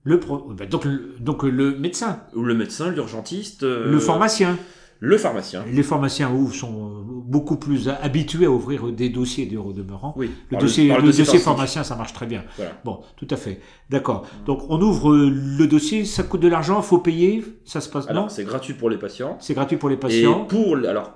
Le 0.03 0.17
bah, 0.17 0.65
donc, 0.65 0.83
le, 0.83 1.15
donc 1.19 1.43
le 1.43 1.77
médecin. 1.77 2.19
Ou 2.35 2.43
le 2.43 2.53
médecin, 2.53 2.91
l'urgentiste. 2.91 3.63
Euh, 3.63 3.89
le 3.89 3.99
pharmacien. 3.99 4.57
Le 4.99 5.17
pharmacien. 5.17 5.63
Les 5.71 5.83
pharmaciens 5.83 6.31
sont 6.53 7.03
beaucoup 7.25 7.57
plus 7.57 7.89
habitués 7.89 8.45
à 8.45 8.51
ouvrir 8.51 8.91
des 8.91 9.09
dossiers 9.09 9.45
de 9.45 9.55
demeurant. 9.73 10.13
Oui. 10.17 10.31
Le 10.51 10.57
dossier, 10.57 10.93
le, 10.95 11.01
dossier, 11.01 11.39
pharmacien, 11.39 11.83
ça 11.83 11.95
marche 11.95 12.13
très 12.13 12.25
bien. 12.25 12.43
Bon, 12.83 13.01
tout 13.17 13.27
à 13.29 13.35
fait. 13.35 13.59
D'accord. 13.89 14.27
Donc 14.45 14.63
on 14.69 14.81
ouvre 14.81 15.15
le 15.15 15.67
dossier, 15.67 16.05
ça 16.05 16.23
coûte 16.23 16.41
de 16.41 16.47
l'argent, 16.47 16.81
faut 16.81 16.99
payer, 16.99 17.43
ça 17.65 17.81
se 17.81 17.89
passe. 17.89 18.07
Alors 18.07 18.31
c'est 18.31 18.43
gratuit 18.43 18.73
pour 18.73 18.89
les 18.89 18.97
patients. 18.97 19.37
C'est 19.39 19.53
gratuit 19.53 19.77
pour 19.77 19.89
les 19.89 19.97
patients. 19.97 20.45
Et 20.45 20.47
pour 20.47 20.77
alors 20.87 21.11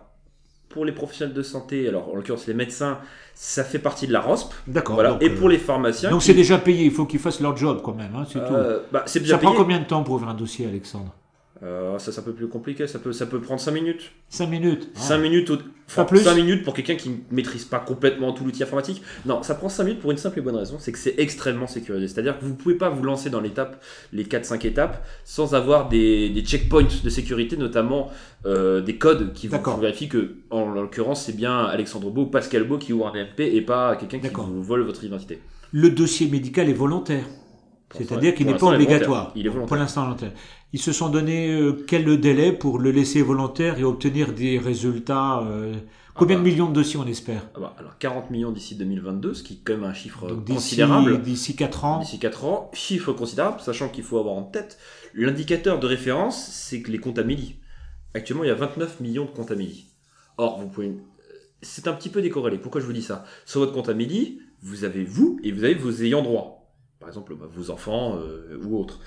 pour 0.69 0.85
les 0.85 0.91
professionnels 0.91 1.33
de 1.33 1.41
santé, 1.41 1.87
alors 1.87 2.09
en 2.09 2.15
l'occurrence 2.15 2.45
les 2.45 2.53
médecins, 2.53 2.99
ça 3.33 3.63
fait 3.63 3.79
partie 3.79 4.07
de 4.07 4.13
la 4.13 4.21
ROSP. 4.21 4.53
D'accord. 4.67 4.95
Voilà. 4.95 5.17
et 5.19 5.31
pour 5.31 5.49
les 5.49 5.57
pharmaciens. 5.57 6.11
Donc 6.11 6.21
c'est 6.21 6.35
déjà 6.35 6.59
payé, 6.59 6.85
il 6.85 6.91
faut 6.91 7.05
qu'ils 7.05 7.19
fassent 7.19 7.41
leur 7.41 7.57
job 7.57 7.81
quand 7.83 7.95
même, 7.95 8.15
hein, 8.15 8.25
c'est 8.31 8.39
euh, 8.39 8.77
tout. 8.77 8.85
Bah, 8.91 9.05
déjà 9.11 9.35
ça 9.35 9.37
prend 9.39 9.53
combien 9.53 9.79
de 9.79 9.85
temps 9.85 10.03
pour 10.03 10.15
ouvrir 10.15 10.29
un 10.29 10.35
dossier, 10.35 10.67
Alexandre? 10.67 11.15
Euh, 11.61 11.99
ça, 11.99 12.11
c'est 12.11 12.21
un 12.21 12.23
peu 12.23 12.33
plus 12.33 12.47
compliqué. 12.47 12.87
Ça 12.87 12.99
peut, 12.99 13.11
ça 13.11 13.25
peut 13.25 13.41
prendre 13.41 13.59
5 13.59 13.71
minutes. 13.71 14.11
5 14.29 14.47
minutes 14.47 14.89
5 14.93 15.17
minutes, 15.17 15.51
enfin, 15.87 16.05
plus. 16.05 16.19
5 16.19 16.35
minutes 16.35 16.63
pour 16.63 16.73
quelqu'un 16.73 16.95
qui 16.95 17.09
ne 17.09 17.15
maîtrise 17.31 17.65
pas 17.65 17.79
complètement 17.79 18.31
tout 18.31 18.45
l'outil 18.45 18.63
informatique. 18.63 19.01
Non, 19.25 19.43
ça 19.43 19.55
prend 19.55 19.67
5 19.67 19.83
minutes 19.83 19.99
pour 19.99 20.11
une 20.11 20.17
simple 20.17 20.39
et 20.39 20.41
bonne 20.41 20.55
raison 20.55 20.77
c'est 20.79 20.91
que 20.91 20.97
c'est 20.97 21.15
extrêmement 21.17 21.67
sécurisé. 21.67 22.07
C'est-à-dire 22.07 22.39
que 22.39 22.45
vous 22.45 22.51
ne 22.51 22.55
pouvez 22.55 22.75
pas 22.75 22.89
vous 22.89 23.03
lancer 23.03 23.29
dans 23.29 23.41
l'étape, 23.41 23.83
les 24.13 24.23
4-5 24.23 24.65
étapes, 24.65 25.05
sans 25.25 25.53
avoir 25.53 25.89
des, 25.89 26.29
des 26.29 26.41
checkpoints 26.41 26.87
de 27.03 27.09
sécurité, 27.09 27.57
notamment 27.57 28.09
euh, 28.45 28.79
des 28.81 28.95
codes 28.95 29.33
qui 29.33 29.47
vous, 29.47 29.59
vérifient 29.81 30.09
que, 30.09 30.35
en 30.49 30.69
l'occurrence, 30.69 31.25
c'est 31.25 31.35
bien 31.35 31.65
Alexandre 31.65 32.09
Beau 32.09 32.21
ou 32.21 32.27
Pascal 32.27 32.63
Beau 32.63 32.77
qui 32.77 32.93
ouvre 32.93 33.07
un 33.07 33.25
MP 33.25 33.41
et 33.41 33.61
pas 33.61 33.97
quelqu'un 33.97 34.19
qui 34.19 34.33
vous 34.33 34.63
vole 34.63 34.83
votre 34.83 35.03
identité. 35.03 35.41
Le 35.71 35.89
dossier 35.89 36.27
médical 36.27 36.69
est 36.69 36.73
volontaire 36.73 37.25
C'est-à-dire 37.97 38.35
qu'il 38.35 38.45
n'est 38.45 38.53
pas 38.53 38.71
l'instant, 38.71 38.71
il 38.71 38.81
est 38.81 38.83
obligatoire. 38.85 39.33
volontaire. 39.35 39.65
Pour 39.65 39.75
l'instant, 39.77 40.03
volontaire. 40.03 40.31
Ils 40.73 40.79
se 40.79 40.91
sont 40.91 41.09
donné 41.09 41.49
euh, 41.51 41.83
quel 41.87 42.19
délai 42.19 42.51
pour 42.51 42.79
le 42.79 42.91
laisser 42.91 43.21
volontaire 43.21 43.79
et 43.79 43.83
obtenir 43.83 44.33
des 44.33 44.59
résultats 44.59 45.39
euh, 45.41 45.73
Combien 46.15 46.35
Ah 46.35 46.39
de 46.39 46.43
bah. 46.43 46.49
millions 46.49 46.67
de 46.67 46.73
dossiers 46.73 46.99
on 46.99 47.07
espère 47.07 47.47
Ah 47.55 47.59
bah, 47.59 47.75
alors 47.79 47.97
40 47.97 48.29
millions 48.29 48.51
d'ici 48.51 48.75
2022, 48.75 49.33
ce 49.33 49.41
qui 49.41 49.53
est 49.53 49.59
quand 49.63 49.73
même 49.73 49.85
un 49.85 49.93
chiffre 49.93 50.27
Donc 50.27 50.45
considérable. 50.45 51.21
d'ici 51.21 51.55
4 51.55 51.85
ans. 51.85 51.99
D'ici 51.99 52.19
4 52.19 52.45
ans, 52.45 52.69
chiffre 52.73 53.13
considérable, 53.13 53.61
sachant 53.61 53.89
qu'il 53.89 54.03
faut 54.03 54.19
avoir 54.19 54.35
en 54.35 54.43
tête 54.43 54.77
l'indicateur 55.13 55.79
de 55.79 55.87
référence, 55.87 56.49
c'est 56.51 56.81
que 56.81 56.91
les 56.91 56.99
comptes 56.99 57.17
Amélie. 57.19 57.55
Actuellement, 58.13 58.43
il 58.43 58.47
y 58.47 58.51
a 58.51 58.55
29 58.55 58.99
millions 58.99 59.25
de 59.25 59.31
comptes 59.31 59.51
Amélie. 59.51 59.87
Or, 60.37 60.59
vous 60.59 60.67
pouvez. 60.67 60.93
C'est 61.61 61.87
un 61.87 61.93
petit 61.93 62.09
peu 62.09 62.21
décorrélé. 62.21 62.57
Pourquoi 62.57 62.81
je 62.81 62.85
vous 62.85 62.93
dis 62.93 63.01
ça? 63.01 63.23
Sur 63.45 63.61
votre 63.61 63.73
compte 63.73 63.89
Amélie, 63.89 64.39
vous 64.61 64.83
avez 64.83 65.03
vous 65.03 65.39
et 65.43 65.51
vous 65.51 65.63
avez 65.63 65.73
vos 65.73 65.91
ayants 65.91 66.21
droit. 66.21 66.58
Par 66.99 67.07
exemple, 67.07 67.33
bah, 67.39 67.47
vos 67.49 67.71
enfants 67.71 68.17
euh, 68.17 68.59
ou 68.63 68.77
autres. 68.77 68.99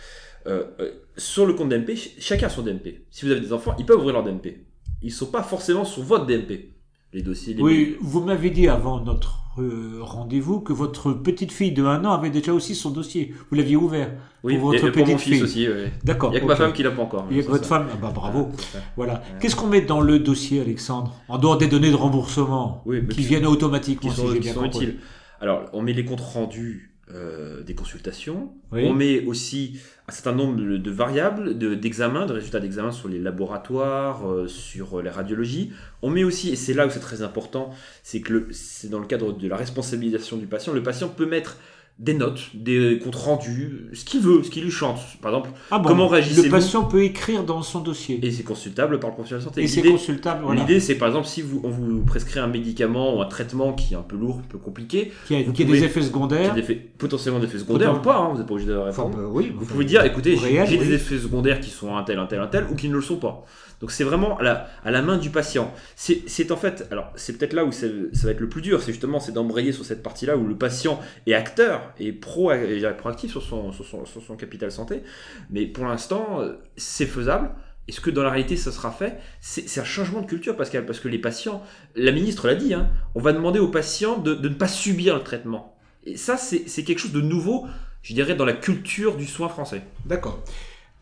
Euh, 0.46 0.64
euh, 0.80 0.90
sur 1.16 1.46
le 1.46 1.52
compte 1.54 1.68
DMP, 1.68 1.88
ch- 1.88 2.14
chacun 2.18 2.46
a 2.46 2.50
son 2.50 2.62
DMP. 2.62 3.04
Si 3.10 3.24
vous 3.26 3.30
avez 3.32 3.40
des 3.40 3.52
enfants, 3.52 3.74
ils 3.78 3.84
peuvent 3.84 3.98
ouvrir 3.98 4.14
leur 4.14 4.24
DMP. 4.24 4.64
Ils 5.02 5.08
ne 5.08 5.12
sont 5.12 5.26
pas 5.26 5.42
forcément 5.42 5.84
sur 5.84 6.02
votre 6.02 6.26
DMP. 6.26 6.70
Les 7.12 7.22
dossiers, 7.22 7.52
les 7.54 7.62
Oui, 7.62 7.96
vous 8.00 8.22
m'avez 8.22 8.48
dit 8.50 8.68
avant 8.68 9.00
notre 9.00 9.38
euh, 9.58 9.98
rendez-vous 10.00 10.60
que 10.60 10.72
votre 10.72 11.12
petite 11.12 11.52
fille 11.52 11.72
de 11.72 11.84
1 11.84 12.06
an 12.06 12.12
avait 12.12 12.30
déjà 12.30 12.54
aussi 12.54 12.74
son 12.74 12.90
dossier. 12.90 13.34
Vous 13.50 13.56
l'aviez 13.56 13.76
ouvert. 13.76 14.10
Oui, 14.42 14.54
pour 14.56 14.70
votre 14.70 14.84
et- 14.84 14.88
et 14.88 14.90
pour 14.90 15.02
petite 15.02 15.12
mon 15.12 15.18
fils 15.18 15.34
fille. 15.34 15.42
aussi. 15.42 15.66
D'accord. 16.02 16.30
Il 16.30 16.32
n'y 16.32 16.36
a 16.38 16.40
que 16.40 16.46
ma 16.46 16.56
femme 16.56 16.72
qui 16.72 16.82
l'a 16.82 16.90
pas 16.90 17.02
encore. 17.02 17.26
Il 17.30 17.36
y 17.36 17.40
a 17.40 17.42
que 17.42 17.46
c'est 17.46 17.52
votre 17.52 17.64
ça. 17.64 17.68
femme. 17.80 17.88
Ah 17.92 17.96
bah 18.00 18.12
bravo. 18.14 18.48
Voilà. 18.96 19.22
Qu'est-ce 19.40 19.54
qu'on 19.54 19.66
met 19.66 19.82
dans 19.82 20.00
le 20.00 20.18
dossier, 20.18 20.62
Alexandre 20.62 21.14
En 21.28 21.36
dehors 21.36 21.58
des 21.58 21.68
données 21.68 21.90
de 21.90 21.96
remboursement 21.96 22.82
Oui, 22.86 23.06
qui 23.08 23.16
qui- 23.16 23.22
viennent 23.24 23.44
automatiquement, 23.46 24.08
qui 24.10 24.16
sont, 24.16 24.28
qui 24.32 24.38
bien 24.40 24.54
sont 24.54 24.64
utiles. 24.64 24.96
Alors, 25.40 25.64
on 25.74 25.82
met 25.82 25.92
les 25.92 26.06
comptes 26.06 26.20
rendus 26.22 26.91
euh, 27.10 27.62
des 27.62 27.74
consultations. 27.74 28.52
Oui. 28.70 28.84
On 28.86 28.94
met 28.94 29.24
aussi 29.26 29.78
un 30.08 30.12
certain 30.12 30.32
nombre 30.32 30.56
de, 30.56 30.76
de 30.76 30.90
variables, 30.90 31.58
de- 31.58 31.74
d'examens, 31.74 32.26
de, 32.26 32.32
résultats 32.32 32.60
d'examens 32.60 32.92
sur 32.92 33.08
les 33.08 33.18
laboratoires, 33.18 34.30
euh, 34.30 34.46
sur 34.48 35.02
les 35.02 35.10
radiologies. 35.10 35.72
On 36.00 36.10
met 36.10 36.24
aussi, 36.24 36.50
et 36.50 36.56
c'est 36.56 36.74
là 36.74 36.86
où 36.86 36.90
c'est 36.90 37.00
très 37.00 37.22
important, 37.22 37.70
c'est 38.02 38.20
que 38.20 38.46
c'est 38.52 38.88
dans 38.88 39.00
le 39.00 39.06
cadre 39.06 39.32
de 39.32 39.48
la 39.48 39.56
responsabilisation 39.56 40.36
du 40.36 40.46
patient, 40.46 40.72
le 40.72 40.82
patient 40.82 41.08
peut 41.08 41.26
mettre 41.26 41.58
des 41.98 42.14
notes, 42.14 42.50
des 42.54 42.98
comptes 42.98 43.14
rendus, 43.14 43.86
ce 43.92 44.04
qu'il 44.04 44.20
veut, 44.20 44.42
ce 44.42 44.50
qu'il 44.50 44.64
lui 44.64 44.70
chante. 44.72 44.98
Par 45.20 45.30
exemple, 45.32 45.50
Ah 45.70 45.78
bon, 45.78 45.88
Comment 45.88 46.08
réagissez-vous 46.08 46.44
Le 46.44 46.50
patient 46.50 46.84
peut 46.84 47.04
écrire 47.04 47.44
dans 47.44 47.62
son 47.62 47.80
dossier. 47.80 48.18
et 48.26 48.30
c'est 48.32 48.42
consultable 48.42 48.98
par 48.98 49.10
le 49.10 49.14
professionnel 49.14 49.44
de 49.44 49.48
santé. 49.48 49.62
Et 49.62 49.68
c'est 49.68 49.76
L'idée- 49.82 49.90
consultable. 49.92 50.42
Voilà. 50.44 50.60
L'idée, 50.62 50.80
c'est 50.80 50.96
par 50.96 51.06
exemple, 51.08 51.26
si 51.28 51.42
vous, 51.42 51.60
on 51.62 51.68
vous 51.68 52.00
prescrit 52.04 52.40
un 52.40 52.48
médicament 52.48 53.16
ou 53.16 53.22
un 53.22 53.26
traitement 53.26 53.72
qui 53.72 53.94
est 53.94 53.96
un 53.96 54.02
peu 54.02 54.16
lourd, 54.16 54.38
un 54.38 54.48
peu 54.48 54.58
compliqué, 54.58 55.12
Qui 55.28 55.36
a, 55.36 55.42
qui 55.44 55.62
a 55.62 55.66
des 55.66 55.84
effets 55.84 56.00
qui 56.00 56.06
a 56.06 56.08
secondaires. 56.08 56.54
des 56.54 56.60
effets, 56.60 56.74
potentiellement 56.98 57.38
des 57.38 57.46
effets 57.46 57.58
secondaires 57.58 57.94
ou 57.94 58.00
pas, 58.00 58.16
hein, 58.16 58.30
vous 58.32 58.38
n'êtes 58.38 58.46
pas 58.48 58.54
obligé 58.54 58.70
de 58.70 58.76
Enfin, 58.76 59.04
répondre. 59.04 59.16
bah 59.18 59.28
oui, 59.30 59.52
Vous 59.54 59.62
enfin, 59.62 59.72
pouvez 59.72 59.84
dire, 59.84 60.04
écoutez, 60.04 60.36
j'ai 60.36 60.60
oui. 60.60 60.78
des 60.78 60.94
effets 60.94 61.18
secondaires 61.18 61.60
qui 61.60 61.70
sont 61.70 61.94
un 61.96 62.02
tel, 62.02 62.18
un 62.18 62.26
tel, 62.26 62.40
un 62.40 62.48
tel, 62.48 62.66
ou 62.70 62.74
qui 62.74 62.88
ne 62.88 62.94
le 62.94 63.02
sont 63.02 63.16
pas. 63.16 63.44
Donc 63.80 63.90
c'est 63.90 64.04
vraiment 64.04 64.38
à 64.38 64.42
la, 64.44 64.68
à 64.84 64.92
la 64.92 65.02
main 65.02 65.18
du 65.18 65.30
patient. 65.30 65.72
C'est 65.96 66.50
en 66.52 66.56
fait, 66.56 66.86
alors 66.92 67.12
c'est 67.16 67.36
peut-être 67.36 67.52
là 67.52 67.64
où 67.64 67.72
ça 67.72 67.86
va 68.24 68.30
être 68.30 68.38
le 68.40 68.48
plus 68.48 68.62
dur, 68.62 68.80
c'est 68.80 68.92
justement 68.92 69.18
c'est 69.18 69.32
d'embrayer 69.32 69.72
sur 69.72 69.84
cette 69.84 70.02
partie-là 70.04 70.36
où 70.36 70.46
le 70.46 70.54
patient 70.56 71.00
est 71.26 71.34
acteur 71.34 71.81
et 71.98 72.12
pro, 72.12 72.52
et 72.52 72.82
proactif 72.98 73.30
sur 73.30 73.42
son, 73.42 73.72
sur, 73.72 73.84
son, 73.84 74.04
sur 74.04 74.22
son 74.22 74.36
capital 74.36 74.70
santé. 74.70 75.02
Mais 75.50 75.66
pour 75.66 75.84
l'instant, 75.86 76.40
c'est 76.76 77.06
faisable. 77.06 77.50
Est-ce 77.88 78.00
que 78.00 78.10
dans 78.10 78.22
la 78.22 78.30
réalité 78.30 78.56
ça 78.56 78.70
sera 78.70 78.92
fait? 78.92 79.18
C'est 79.40 79.80
un 79.80 79.84
changement 79.84 80.20
de 80.20 80.26
culture, 80.26 80.56
Pascal, 80.56 80.86
parce 80.86 81.00
que 81.00 81.08
les 81.08 81.18
patients, 81.18 81.62
la 81.96 82.12
ministre 82.12 82.46
l'a 82.46 82.54
dit, 82.54 82.74
hein, 82.74 82.90
on 83.14 83.20
va 83.20 83.32
demander 83.32 83.58
aux 83.58 83.68
patients 83.68 84.18
de, 84.18 84.34
de 84.34 84.48
ne 84.48 84.54
pas 84.54 84.68
subir 84.68 85.16
le 85.16 85.22
traitement. 85.22 85.76
Et 86.04 86.16
ça, 86.16 86.36
c'est 86.36 86.68
c'est 86.68 86.84
quelque 86.84 87.00
chose 87.00 87.12
de 87.12 87.20
nouveau, 87.20 87.66
je 88.02 88.14
dirais, 88.14 88.34
dans 88.34 88.44
la 88.44 88.52
culture 88.52 89.16
du 89.16 89.26
soin 89.26 89.48
français. 89.48 89.82
D'accord. 90.04 90.42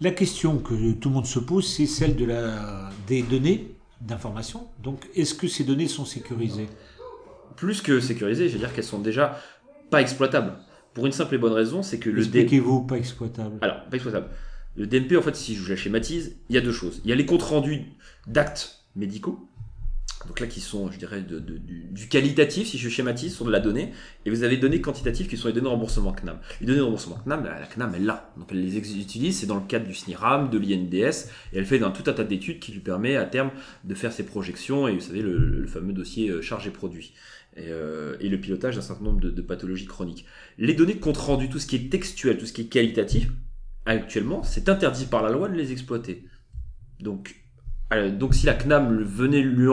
La 0.01 0.11
question 0.11 0.59
que 0.59 0.93
tout 0.93 1.11
le 1.11 1.15
monde 1.17 1.27
se 1.27 1.39
pose, 1.39 1.71
c'est 1.71 1.87
celle 1.87 2.17
de 2.17 2.25
la, 2.25 2.89
des 3.07 3.23
données 3.23 3.75
d'information. 4.01 4.69
Donc, 4.83 5.07
est-ce 5.15 5.35
que 5.35 5.49
ces 5.49 5.65
données 5.65 5.89
sont 5.89 6.07
sécurisées? 6.07 6.69
Plus 7.57 7.83
que 7.83 8.01
sécurisées, 8.01 8.49
je 8.49 8.55
veux 8.55 8.59
dire 8.61 8.73
qu'elles 8.73 8.85
sont 8.85 9.01
déjà 9.01 9.39
pas 9.91 10.01
exploitables. 10.01 10.55
Pour 10.95 11.07
une 11.07 11.13
simple 11.13 11.35
et 11.35 11.39
bonne 11.39 11.53
raison, 11.53 11.83
c'est 11.83 11.99
que 11.99 12.11
le 12.11 12.23
DMP. 12.25 12.37
Expliquez-vous, 12.37 12.83
pas 12.83 12.97
exploitable. 12.97 13.59
Alors, 13.61 13.85
pas 13.85 13.95
exploitable. 13.97 14.27
Le 14.77 14.87
DMP, 14.87 15.17
en 15.17 15.23
fait, 15.23 15.37
si 15.37 15.55
je 15.55 15.69
la 15.71 15.77
schématise, 15.77 16.37
il 16.49 16.55
y 16.55 16.59
a 16.59 16.61
deux 16.61 16.73
choses. 16.73 17.01
Il 17.05 17.11
y 17.11 17.13
a 17.13 17.17
les 17.17 17.27
comptes 17.27 17.43
rendus 17.43 17.83
d'actes 18.27 18.85
médicaux, 18.97 19.47
donc 20.27 20.39
là 20.41 20.47
qui 20.47 20.61
sont, 20.61 20.91
je 20.91 20.99
dirais, 20.99 21.23
de- 21.23 21.39
de- 21.39 21.57
du, 21.59 21.85
du 21.91 22.09
qualitatif, 22.09 22.69
si 22.69 22.77
je 22.79 22.89
schématise, 22.89 23.35
sur 23.35 23.45
de 23.45 23.51
la 23.51 23.59
donnée, 23.61 23.93
et 24.27 24.31
vous 24.31 24.43
avez 24.43 24.57
des 24.57 24.61
données 24.63 24.81
quantitatives 24.81 25.29
qui 25.29 25.37
sont 25.37 25.49
les 25.49 25.55
données 25.55 25.65
de 25.65 25.71
remboursement 25.71 26.13
CNAM. 26.13 26.39
Les 26.61 26.67
données 26.67 26.79
de 26.79 26.85
remboursement 26.85 27.19
CNAM, 27.25 27.45
la, 27.45 27.67
CNAM, 27.67 27.95
elle 27.97 28.05
l'a. 28.05 28.33
Donc 28.37 28.49
elle 28.51 28.61
les 28.63 28.77
utilise, 28.77 29.39
c'est 29.39 29.47
dans 29.47 29.55
le 29.57 29.67
cadre 29.67 29.87
du 29.87 29.95
SNIRAM, 29.95 30.51
de 30.51 30.59
l'INDS, 30.59 31.29
et 31.53 31.59
elle 31.59 31.67
fait 31.67 31.79
dans 31.79 31.91
tout 31.91 32.09
un 32.11 32.13
tas 32.13 32.25
d'études 32.25 32.59
qui 32.59 32.73
lui 32.73 32.81
permet 32.81 33.17
à 33.17 33.25
terme 33.25 33.51
de 33.85 33.95
faire 33.95 34.13
ses 34.13 34.25
projections, 34.25 34.89
et 34.89 34.95
vous 34.95 35.01
savez, 35.01 35.23
le, 35.23 35.39
le 35.39 35.67
fameux 35.67 35.93
dossier 35.93 36.29
euh, 36.31 36.43
charge 36.43 36.67
et 36.67 36.71
produit. 36.71 37.13
Et, 37.57 37.67
euh, 37.69 38.17
et 38.21 38.29
le 38.29 38.41
pilotage 38.41 38.77
d'un 38.77 38.83
certain 38.83 39.05
nombre 39.05 39.21
de, 39.21 39.43
pathologies 39.43 39.87
chroniques. 39.87 40.25
Les 40.57 40.75
données 40.75 40.95
de 40.95 41.01
compte 41.01 41.17
rendu, 41.17 41.49
tout 41.49 41.59
ce 41.59 41.67
qui 41.67 41.77
est 41.77 41.91
textuel, 41.91 42.39
tout 42.39 42.47
ce 42.47 42.53
qui 42.53 42.63
est 42.63 42.69
qualitatif, 42.69 43.31
actuellement, 43.87 44.43
c'est 44.43 44.69
interdit 44.69 45.07
par 45.07 45.23
la 45.23 45.31
loi 45.31 45.49
de 45.49 45.55
les 45.55 45.73
exploiter. 45.73 46.25
Donc, 47.01 47.37
donc 48.19 48.35
si 48.35 48.47
la 48.47 48.55
CNAM 48.55 48.93
le 48.93 49.05
venait 49.05 49.41
lui 49.41 49.67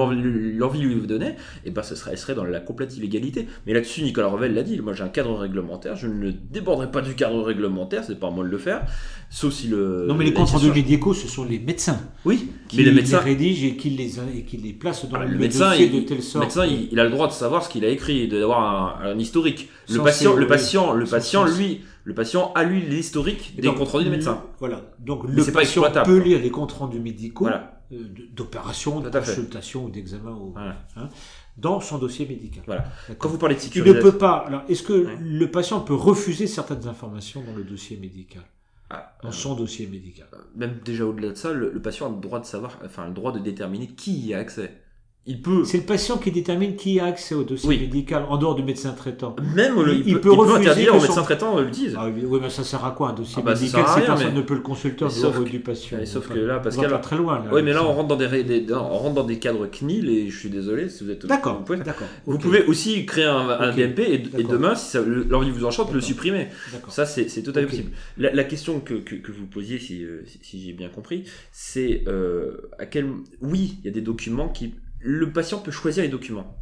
l'envie 0.58 0.80
lui 0.82 0.96
donnait, 1.08 1.36
et 1.66 1.72
ben 1.72 1.84
ce 1.84 1.96
serait, 1.96 2.12
elle 2.14 2.18
serait 2.18 2.34
dans 2.36 2.44
la 2.44 2.60
complète 2.60 2.98
illégalité. 2.98 3.48
Mais 3.66 3.74
là-dessus, 3.74 4.02
Nicolas 4.02 4.28
Revel 4.28 4.54
l'a 4.54 4.64
dit, 4.64 4.80
moi 4.82 4.94
j'ai 4.94 5.04
un 5.04 5.10
cadre 5.10 5.36
réglementaire, 5.38 5.96
je 5.96 6.08
ne 6.08 6.32
déborderai 6.32 6.90
pas 6.92 7.02
du 7.02 7.14
cadre 7.16 7.42
réglementaire, 7.44 8.04
c'est 8.04 8.20
pas 8.20 8.28
à 8.28 8.32
moi 8.32 8.44
de 8.44 8.50
le 8.50 8.58
faire, 8.58 8.86
sauf 9.30 9.54
si 9.54 9.68
le... 9.68 10.06
non, 10.08 10.16
mais 10.16 10.26
les 10.26 10.34
comptes 10.34 10.50
rendus 10.50 10.72
médicaux, 10.72 11.14
ce 11.14 11.28
sont 11.28 11.46
les 11.46 11.60
médecins 11.60 12.00
Oui, 12.26 12.50
qui 12.68 12.78
mais 12.78 12.84
le 12.84 12.92
les 12.92 13.16
rédigent 13.18 13.68
et 13.68 13.76
qui 13.78 13.90
les, 13.92 14.20
et 14.20 14.44
qui 14.44 14.58
les 14.58 14.74
placent 14.74 15.08
dans 15.10 15.18
Ah, 15.18 15.26
le, 15.26 15.32
le 15.34 15.38
médecin, 15.38 15.70
dossier 15.72 15.86
il, 15.86 16.02
de 16.02 16.08
telle 16.08 16.18
le 16.18 16.24
sorte. 16.24 16.44
médecin 16.46 16.66
il, 16.66 16.90
il 16.92 17.00
a 17.00 17.04
le 17.04 17.12
droit 17.12 17.28
de 17.28 17.34
savoir 17.34 17.64
ce 17.64 17.70
qu'il 17.70 17.86
a 17.86 17.90
écrit, 17.90 18.22
et 18.22 18.28
d'avoir 18.28 19.00
un, 19.04 19.12
un 19.12 19.20
historique. 19.20 19.70
Le 19.90 20.00
patient, 20.02 20.36
le 20.36 20.48
patient, 20.48 20.94
le 20.94 21.06
patient, 21.06 21.46
lui, 21.46 21.82
le 22.04 22.14
patient 22.14 22.52
a 22.56 22.64
lui 22.64 22.82
l'historique 22.82 23.54
des 23.60 23.68
comptes 23.68 23.90
rendus 23.90 24.06
des 24.06 24.10
le- 24.10 24.16
médecins. 24.18 24.42
Voilà. 24.60 24.82
Donc 25.00 25.26
Mais 25.30 25.36
le 25.36 25.46
pas 25.46 25.52
patient 25.52 25.84
peut 26.04 26.18
lire 26.20 26.40
les 26.42 26.50
comptes 26.50 26.72
rendus 26.72 27.00
médicaux 27.00 27.44
Voilà. 27.46 27.77
Euh, 27.92 28.04
d'opération, 28.34 29.00
de 29.00 29.10
consultation 29.10 29.86
ou 29.86 29.90
d'examen 29.90 30.38
Voilà. 30.54 30.78
hein, 30.96 31.10
dans 31.58 31.80
son 31.80 31.98
dossier 31.98 32.26
médical. 32.28 32.64
Voilà. 32.66 32.86
Quand 33.18 33.30
vous 33.30 33.38
parlez 33.38 33.56
de 33.56 33.60
Il 33.62 33.64
ne 33.64 33.68
sécurisation, 33.74 34.02
peut 34.12 34.18
pas. 34.18 34.38
Alors, 34.48 34.64
est-ce 34.70 34.84
que 34.84 34.94
Ouais. 35.06 35.18
le 35.20 35.50
patient 35.52 35.80
peut 35.82 35.94
refuser 35.96 36.48
certaines 36.48 36.88
informations 36.88 37.42
dans 37.44 37.56
le 37.56 37.64
dossier 37.64 37.98
médical, 37.98 38.44
Ah, 38.90 39.16
dans 39.24 39.30
euh, 39.30 39.32
son 39.32 39.56
dossier 39.56 39.88
médical 39.88 40.28
même 40.56 40.80
déjà 40.86 41.06
au-delà 41.06 41.30
de 41.30 41.36
ça, 41.36 41.52
le, 41.54 41.72
le 41.72 41.82
patient 41.82 42.08
a 42.08 42.10
le 42.16 42.22
droit 42.22 42.40
de 42.40 42.46
savoir, 42.46 42.78
enfin 42.86 43.08
le 43.08 43.14
droit 43.14 43.32
de 43.32 43.40
déterminer 43.40 43.88
qui 43.88 44.18
y 44.28 44.34
a 44.34 44.40
accès. 44.40 44.82
Il 45.30 45.42
peut, 45.42 45.66
C'est 45.66 45.78
le 45.80 45.84
patient 45.84 46.18
qui 46.18 46.32
détermine 46.32 46.76
qui 46.78 47.00
a 47.02 47.06
accès 47.06 47.36
au 47.36 47.44
dossier 47.44 47.68
Oui. 47.68 47.80
médical 47.80 48.24
en 48.30 48.38
dehors 48.38 48.56
du 48.56 48.64
médecin 48.64 48.92
traitant. 48.94 49.36
même 49.56 49.76
le- 49.84 49.94
il- 49.96 50.08
il, 50.08 50.14
peut, 50.16 50.22
peut 50.22 50.30
il 50.32 50.36
peut 50.36 50.42
refuser 50.42 50.58
interdire 50.60 50.96
au 50.96 51.00
son- 51.00 51.04
médecin 51.04 51.22
traitant 51.24 51.56
de 51.58 51.64
l'utiliser. 51.64 51.96
Ah 52.00 52.08
oui, 52.08 52.24
mais 52.42 52.50
ça 52.50 52.64
sert 52.64 52.86
à 52.86 52.92
quoi 52.92 53.10
un 53.10 53.14
dossier 53.14 53.36
Ah 53.40 53.42
bah, 53.42 53.54
médical 53.54 53.86
si 53.88 54.02
personne 54.06 54.28
mais- 54.30 54.34
ne 54.34 54.42
peut 54.42 54.54
le 54.54 54.62
consulter 54.62 55.04
en 55.04 55.10
dehors 55.10 55.44
du 55.44 55.60
patient 55.60 55.98
sauf 56.06 56.30
que 56.30 56.40
là, 56.40 56.60
Pascal- 56.60 56.90
pas 56.90 56.98
très 57.00 57.18
loin. 57.18 57.40
Là, 57.40 57.50
oui, 57.52 57.62
mais 57.62 57.74
là 57.74 57.84
on 57.84 57.92
rentre 57.92 58.08
dans 58.08 58.16
des, 58.16 58.26
ré- 58.26 58.44
des- 58.46 58.66
on 58.74 58.98
rentre 58.98 59.16
dans 59.16 59.24
des 59.26 59.38
cadres 59.38 59.68
CNIL 59.68 60.10
et 60.10 60.30
je 60.30 60.40
suis 60.40 60.50
désolé 60.50 60.88
si 60.88 61.04
vous 61.04 61.12
êtes. 61.12 61.26
D'accord, 61.26 61.58
Vous 61.60 61.64
pouvez, 61.66 61.80
vous 62.26 62.38
pouvez 62.38 62.64
aussi 62.66 63.06
créer 63.06 63.26
un, 63.26 63.50
un 63.50 63.74
DMP 63.76 64.00
et, 64.00 64.44
demain, 64.44 64.76
si 64.76 64.96
le- 64.98 65.26
l'envie 65.30 65.52
vous 65.52 65.66
enchante, 65.66 65.92
le 65.94 66.00
supprimer. 66.00 66.48
Ça, 66.88 67.06
c'est 67.06 67.30
c'est 67.30 67.44
tout 67.44 67.52
à 67.52 67.56
fait 67.56 67.64
Ok. 67.64 67.70
possible. 67.72 67.92
La, 68.18 68.44
question 68.46 68.80
que, 68.80 68.94
vous 68.94 69.46
posiez, 69.48 69.78
si, 69.78 70.04
euh, 70.06 70.24
si 70.42 70.62
j'ai 70.62 70.72
bien 70.72 70.88
compris, 70.88 71.26
c'est 71.52 72.04
euh, 72.08 72.70
à 72.80 72.86
quel. 72.86 73.08
Oui, 73.42 73.78
il 73.84 73.86
y 73.88 73.90
a 73.90 73.92
des 73.92 74.00
documents 74.02 74.48
qui. 74.48 74.74
Le 75.00 75.32
patient 75.32 75.60
peut 75.60 75.72
choisir 75.72 76.04
les 76.04 76.10
documents. 76.10 76.58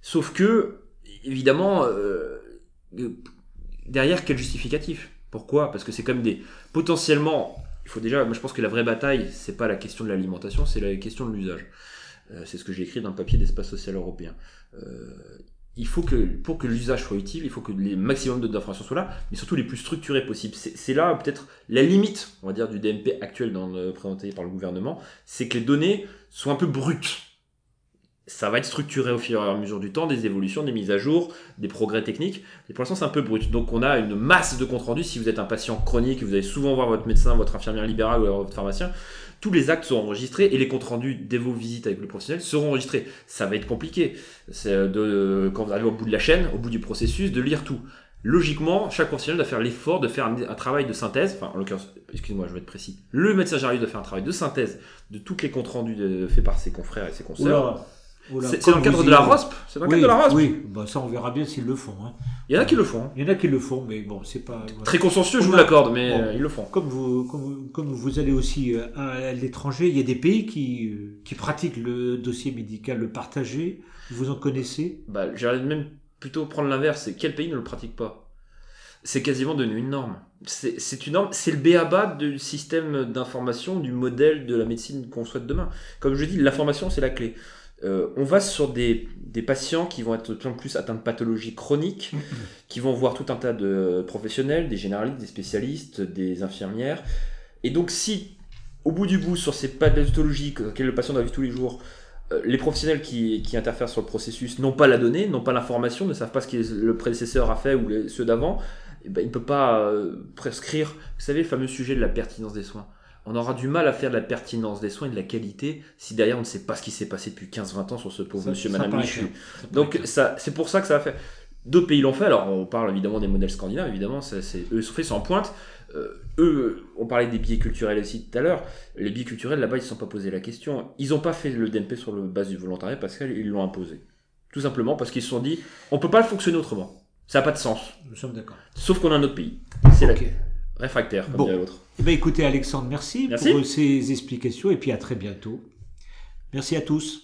Sauf 0.00 0.32
que, 0.32 0.82
évidemment, 1.24 1.84
euh, 1.84 2.38
derrière, 3.86 4.24
quel 4.24 4.38
justificatif? 4.38 5.10
Pourquoi? 5.30 5.70
Parce 5.70 5.84
que 5.84 5.92
c'est 5.92 6.02
comme 6.02 6.22
des. 6.22 6.42
Potentiellement, 6.72 7.64
il 7.84 7.90
faut 7.90 8.00
déjà. 8.00 8.24
Moi, 8.24 8.34
je 8.34 8.40
pense 8.40 8.52
que 8.52 8.62
la 8.62 8.68
vraie 8.68 8.84
bataille, 8.84 9.30
c'est 9.32 9.56
pas 9.56 9.68
la 9.68 9.76
question 9.76 10.04
de 10.04 10.10
l'alimentation, 10.10 10.66
c'est 10.66 10.80
la 10.80 10.94
question 10.96 11.26
de 11.28 11.34
l'usage. 11.34 11.64
Euh, 12.32 12.44
c'est 12.44 12.58
ce 12.58 12.64
que 12.64 12.72
j'ai 12.72 12.82
écrit 12.82 13.00
dans 13.00 13.10
le 13.10 13.16
papier 13.16 13.38
d'espace 13.38 13.68
social 13.68 13.94
européen. 13.94 14.34
Euh, 14.74 15.38
il 15.76 15.86
faut 15.86 16.02
que, 16.02 16.16
pour 16.16 16.58
que 16.58 16.66
l'usage 16.66 17.04
soit 17.04 17.16
utile, 17.16 17.44
il 17.44 17.50
faut 17.50 17.62
que 17.62 17.72
les 17.72 17.96
maximum 17.96 18.40
d'informations 18.40 18.84
soient 18.84 18.96
là, 18.96 19.10
mais 19.30 19.36
surtout 19.36 19.56
les 19.56 19.64
plus 19.64 19.78
structurées 19.78 20.26
possibles. 20.26 20.54
C'est 20.54 20.94
là 20.94 21.14
peut-être 21.14 21.48
la 21.68 21.82
limite, 21.82 22.36
on 22.42 22.48
va 22.48 22.52
dire, 22.52 22.68
du 22.68 22.78
DMP 22.78 23.18
actuel 23.22 23.52
présenté 23.94 24.30
par 24.32 24.44
le 24.44 24.50
gouvernement, 24.50 25.00
c'est 25.24 25.48
que 25.48 25.58
les 25.58 25.64
données 25.64 26.06
soient 26.28 26.52
un 26.52 26.56
peu 26.56 26.66
brutes. 26.66 27.31
Ça 28.32 28.50
va 28.50 28.58
être 28.58 28.64
structuré 28.64 29.12
au 29.12 29.18
fur 29.18 29.42
et 29.44 29.48
à 29.48 29.54
mesure 29.54 29.78
du 29.78 29.92
temps, 29.92 30.06
des 30.06 30.26
évolutions, 30.26 30.64
des 30.64 30.72
mises 30.72 30.90
à 30.90 30.98
jour, 30.98 31.32
des 31.58 31.68
progrès 31.68 32.02
techniques. 32.02 32.42
Pour 32.74 32.80
l'instant, 32.82 32.94
c'est 32.94 33.04
un 33.04 33.08
peu 33.08 33.20
brut. 33.20 33.50
Donc, 33.50 33.72
on 33.72 33.82
a 33.82 33.98
une 33.98 34.14
masse 34.14 34.58
de 34.58 34.64
comptes 34.64 34.82
rendus. 34.82 35.04
Si 35.04 35.18
vous 35.18 35.28
êtes 35.28 35.38
un 35.38 35.44
patient 35.44 35.76
chronique, 35.76 36.22
vous 36.22 36.32
allez 36.32 36.42
souvent 36.42 36.74
voir 36.74 36.88
votre 36.88 37.06
médecin, 37.06 37.34
votre 37.36 37.54
infirmière 37.54 37.86
libérale 37.86 38.22
ou 38.22 38.24
votre 38.24 38.54
pharmacien. 38.54 38.90
Tous 39.40 39.52
les 39.52 39.70
actes 39.70 39.84
sont 39.84 39.96
enregistrés 39.96 40.46
et 40.46 40.58
les 40.58 40.66
comptes 40.68 40.84
rendus 40.84 41.14
dès 41.14 41.38
vos 41.38 41.52
visites 41.52 41.86
avec 41.86 42.00
le 42.00 42.06
professionnel 42.06 42.42
seront 42.42 42.68
enregistrés. 42.70 43.06
Ça 43.26 43.46
va 43.46 43.56
être 43.56 43.66
compliqué. 43.66 44.14
C'est 44.50 44.88
de, 44.88 45.50
quand 45.54 45.64
vous 45.64 45.72
arrivez 45.72 45.88
au 45.88 45.92
bout 45.92 46.04
de 46.06 46.12
la 46.12 46.18
chaîne, 46.18 46.46
au 46.54 46.58
bout 46.58 46.70
du 46.70 46.80
processus, 46.80 47.32
de 47.32 47.40
lire 47.40 47.64
tout. 47.64 47.80
logiquement, 48.22 48.88
chaque 48.90 49.08
professionnel 49.08 49.36
doit 49.36 49.44
faire 49.46 49.60
l'effort 49.60 50.00
de 50.00 50.08
faire 50.08 50.26
un, 50.26 50.54
travail 50.54 50.86
de 50.86 50.92
synthèse, 50.92 51.36
enfin, 51.36 51.50
en 51.54 51.58
l'occurrence, 51.58 51.88
excusez-moi, 52.12 52.46
je 52.48 52.52
vais 52.52 52.60
être 52.60 52.66
précis, 52.66 53.00
le 53.10 53.34
médecin 53.34 53.56
généraliste 53.56 53.82
doit 53.82 53.90
faire 53.90 54.00
un 54.00 54.04
travail 54.04 54.22
de 54.24 54.30
synthèse 54.30 54.78
de 55.10 55.18
toutes 55.18 55.42
les 55.42 55.50
comptes 55.50 55.68
rendus 55.68 55.96
de- 55.96 56.28
faits 56.28 56.44
par 56.44 56.58
ses 56.58 56.70
confrères 56.70 57.08
et 57.08 57.12
ses 57.12 57.24
consoeurs. 57.24 57.84
C'est 58.42 58.70
dans 58.70 58.76
le 58.78 58.82
cadre 58.82 59.02
de 59.04 59.10
la. 59.10 59.20
ROSP 59.20 59.52
C'est 59.68 59.78
dans 59.80 59.86
le 59.86 59.90
Oui, 59.92 60.00
cadre 60.00 60.14
de 60.14 60.18
la 60.18 60.24
ROSP 60.24 60.36
oui. 60.36 60.62
Bah, 60.66 60.84
ça 60.86 61.00
on 61.00 61.08
verra 61.08 61.30
bien 61.32 61.44
s'ils 61.44 61.66
le 61.66 61.74
font. 61.74 61.94
hein. 62.04 62.12
Il 62.48 62.54
y 62.54 62.58
en 62.58 62.62
a 62.62 62.64
qui 62.64 62.76
le 62.76 62.84
font. 62.84 63.10
Il 63.16 63.22
y 63.22 63.24
en 63.26 63.32
a 63.32 63.34
qui 63.34 63.48
le 63.48 63.58
font, 63.58 63.84
mais 63.88 64.00
bon, 64.02 64.22
c'est 64.24 64.40
pas. 64.44 64.64
voilà. 64.68 64.84
Très 64.84 64.98
consciencieux, 64.98 65.40
je 65.40 65.46
vous 65.46 65.52
l'accorde, 65.56 65.92
mais 65.92 66.10
Bon. 66.10 66.22
euh, 66.22 66.32
ils 66.34 66.40
le 66.40 66.48
font. 66.48 66.64
Comme 66.64 66.88
vous, 66.88 67.24
comme, 67.24 67.68
comme 67.72 67.92
vous 67.92 68.18
allez 68.18 68.32
aussi 68.32 68.74
euh, 68.74 68.86
à 68.96 69.32
l'étranger, 69.32 69.88
il 69.88 69.96
y 69.96 70.00
a 70.00 70.04
des 70.04 70.14
pays 70.14 70.46
qui, 70.46 70.88
euh, 70.90 71.20
qui 71.24 71.34
pratiquent 71.34 71.76
le 71.78 72.16
dossier 72.18 72.52
médical 72.52 73.10
partagé. 73.10 73.82
Vous 74.10 74.30
en 74.30 74.34
connaissez? 74.36 75.02
Bah, 75.08 75.34
J'allais 75.34 75.62
même 75.62 75.86
plutôt 76.20 76.46
prendre 76.46 76.68
l'inverse, 76.68 77.02
c'est 77.04 77.14
quel 77.14 77.34
pays 77.34 77.48
ne 77.48 77.56
le 77.56 77.64
pratique 77.64 77.96
pas? 77.96 78.28
C'est 79.04 79.22
quasiment 79.22 79.54
devenu 79.54 79.78
une 79.78 79.90
norme. 79.90 80.16
C'est 80.46 80.78
c'est 80.80 81.06
une 81.08 81.14
norme, 81.14 81.28
c'est 81.32 81.50
le 81.50 81.56
béaba 81.56 82.06
du 82.06 82.38
système 82.38 83.04
d'information, 83.12 83.80
du 83.80 83.90
modèle 83.90 84.46
de 84.46 84.54
la 84.54 84.64
médecine 84.64 85.08
qu'on 85.08 85.24
souhaite 85.24 85.46
demain. 85.46 85.68
Comme 85.98 86.14
je 86.14 86.24
dis, 86.24 86.36
l'information 86.38 86.88
c'est 86.90 87.00
la 87.00 87.10
clé. 87.10 87.34
Euh, 87.84 88.08
on 88.16 88.24
va 88.24 88.40
sur 88.40 88.72
des, 88.72 89.08
des 89.24 89.42
patients 89.42 89.86
qui 89.86 90.02
vont 90.02 90.14
être 90.14 90.30
de 90.32 90.36
plus 90.36 90.48
en 90.48 90.52
plus 90.54 90.76
atteints 90.76 90.94
de 90.94 91.00
pathologies 91.00 91.54
chroniques, 91.54 92.12
qui 92.68 92.80
vont 92.80 92.92
voir 92.92 93.14
tout 93.14 93.26
un 93.32 93.36
tas 93.36 93.52
de 93.52 94.04
professionnels, 94.06 94.68
des 94.68 94.76
généralistes, 94.76 95.18
des 95.18 95.26
spécialistes, 95.26 96.00
des 96.00 96.42
infirmières. 96.42 97.02
Et 97.64 97.70
donc 97.70 97.90
si, 97.90 98.36
au 98.84 98.92
bout 98.92 99.06
du 99.06 99.18
bout, 99.18 99.36
sur 99.36 99.54
ces 99.54 99.68
pathologies 99.68 100.54
que 100.54 100.82
le 100.82 100.94
patient 100.94 101.14
doit 101.14 101.22
vivre 101.22 101.34
tous 101.34 101.42
les 101.42 101.50
jours, 101.50 101.80
euh, 102.32 102.40
les 102.44 102.58
professionnels 102.58 103.02
qui, 103.02 103.42
qui 103.42 103.56
interfèrent 103.56 103.88
sur 103.88 104.00
le 104.00 104.06
processus 104.06 104.58
n'ont 104.58 104.72
pas 104.72 104.86
la 104.86 104.98
donnée, 104.98 105.26
n'ont 105.28 105.42
pas 105.42 105.52
l'information, 105.52 106.06
ne 106.06 106.14
savent 106.14 106.30
pas 106.32 106.40
ce 106.40 106.48
que 106.48 106.56
le 106.56 106.96
prédécesseur 106.96 107.50
a 107.50 107.56
fait 107.56 107.74
ou 107.74 107.88
les- 107.88 108.08
ceux 108.08 108.24
d'avant, 108.24 108.58
eh 109.04 109.08
ben, 109.08 109.20
il 109.22 109.26
ne 109.26 109.32
peut 109.32 109.42
pas 109.42 109.80
euh, 109.80 110.16
prescrire, 110.36 110.90
vous 110.92 111.00
savez, 111.20 111.40
le 111.42 111.48
fameux 111.48 111.66
sujet 111.66 111.94
de 111.96 112.00
la 112.00 112.08
pertinence 112.08 112.52
des 112.52 112.62
soins. 112.62 112.86
On 113.24 113.36
aura 113.36 113.54
du 113.54 113.68
mal 113.68 113.86
à 113.86 113.92
faire 113.92 114.10
de 114.10 114.16
la 114.16 114.22
pertinence 114.22 114.80
des 114.80 114.90
soins 114.90 115.06
et 115.06 115.10
de 115.10 115.16
la 115.16 115.22
qualité 115.22 115.82
si 115.96 116.14
derrière 116.14 116.36
on 116.36 116.40
ne 116.40 116.44
sait 116.44 116.64
pas 116.66 116.74
ce 116.74 116.82
qui 116.82 116.90
s'est 116.90 117.06
passé 117.08 117.30
depuis 117.30 117.46
15-20 117.46 117.92
ans 117.94 117.98
sur 117.98 118.10
ce 118.12 118.22
pauvre 118.22 118.44
Ça- 118.44 118.50
monsieur, 118.50 118.70
ça 118.70 118.78
madame 118.78 118.98
Michu. 119.00 119.26
Donc 119.70 120.00
ça, 120.04 120.34
c'est 120.38 120.54
pour 120.54 120.68
ça 120.68 120.80
que 120.80 120.86
ça 120.88 120.96
a 120.96 121.00
fait. 121.00 121.14
D'autres 121.64 121.86
pays 121.86 122.00
l'ont 122.00 122.12
fait, 122.12 122.24
alors 122.24 122.48
on 122.48 122.66
parle 122.66 122.90
évidemment 122.90 123.20
des 123.20 123.28
modèles 123.28 123.50
scandinaves, 123.50 123.88
évidemment, 123.88 124.20
c'est, 124.20 124.40
eux 124.72 124.82
sont 124.82 124.92
faits, 124.92 125.12
en 125.12 125.20
pointe. 125.20 125.54
Euh, 125.94 126.08
eux, 126.38 126.84
on 126.98 127.06
parlait 127.06 127.26
des 127.28 127.38
biais 127.38 127.58
culturels 127.58 127.98
aussi 127.98 128.24
tout 128.28 128.36
à 128.38 128.40
l'heure. 128.40 128.64
Les 128.96 129.10
biais 129.10 129.24
culturels, 129.24 129.60
là-bas, 129.60 129.76
ils 129.76 129.80
ne 129.80 129.84
se 129.84 129.90
sont 129.90 129.96
pas 129.96 130.06
posé 130.06 130.30
la 130.32 130.40
question. 130.40 130.88
Ils 130.98 131.10
n'ont 131.10 131.20
pas 131.20 131.32
fait 131.34 131.50
le 131.50 131.68
DNP 131.68 131.94
sur 131.96 132.16
la 132.16 132.22
base 132.22 132.48
du 132.48 132.56
volontariat 132.56 132.96
parce 132.96 133.16
qu'ils 133.18 133.48
l'ont 133.48 133.62
imposé. 133.62 134.00
Tout 134.52 134.60
simplement 134.62 134.96
parce 134.96 135.10
qu'ils 135.12 135.22
se 135.22 135.28
sont 135.28 135.38
dit, 135.38 135.60
on 135.92 135.98
peut 136.00 136.10
pas 136.10 136.20
le 136.20 136.26
fonctionner 136.26 136.56
autrement. 136.58 136.96
Ça 137.28 137.38
n'a 137.38 137.44
pas 137.44 137.52
de 137.52 137.58
sens. 137.58 137.78
Nous 138.10 138.16
sommes 138.16 138.32
d'accord. 138.32 138.56
Sauf 138.74 138.98
qu'on 138.98 139.12
a 139.12 139.14
un 139.16 139.22
autre 139.22 139.34
pays. 139.36 139.60
C'est 139.96 140.10
Ok. 140.10 140.20
la 140.22 140.28
réfractaire, 140.82 141.26
comme 141.26 141.36
Bon. 141.36 141.44
dirait 141.44 141.56
l'autre. 141.58 141.78
Eh 141.98 142.02
ben, 142.02 142.12
écoutez, 142.14 142.44
Alexandre, 142.44 142.86
merci, 142.88 143.26
Merci. 143.28 143.52
pour 143.52 143.64
ces 143.64 144.10
explications 144.12 144.70
et 144.70 144.76
puis 144.76 144.92
à 144.92 144.96
très 144.96 145.14
bientôt. 145.14 145.60
Merci 146.52 146.76
à 146.76 146.80
tous. 146.80 147.20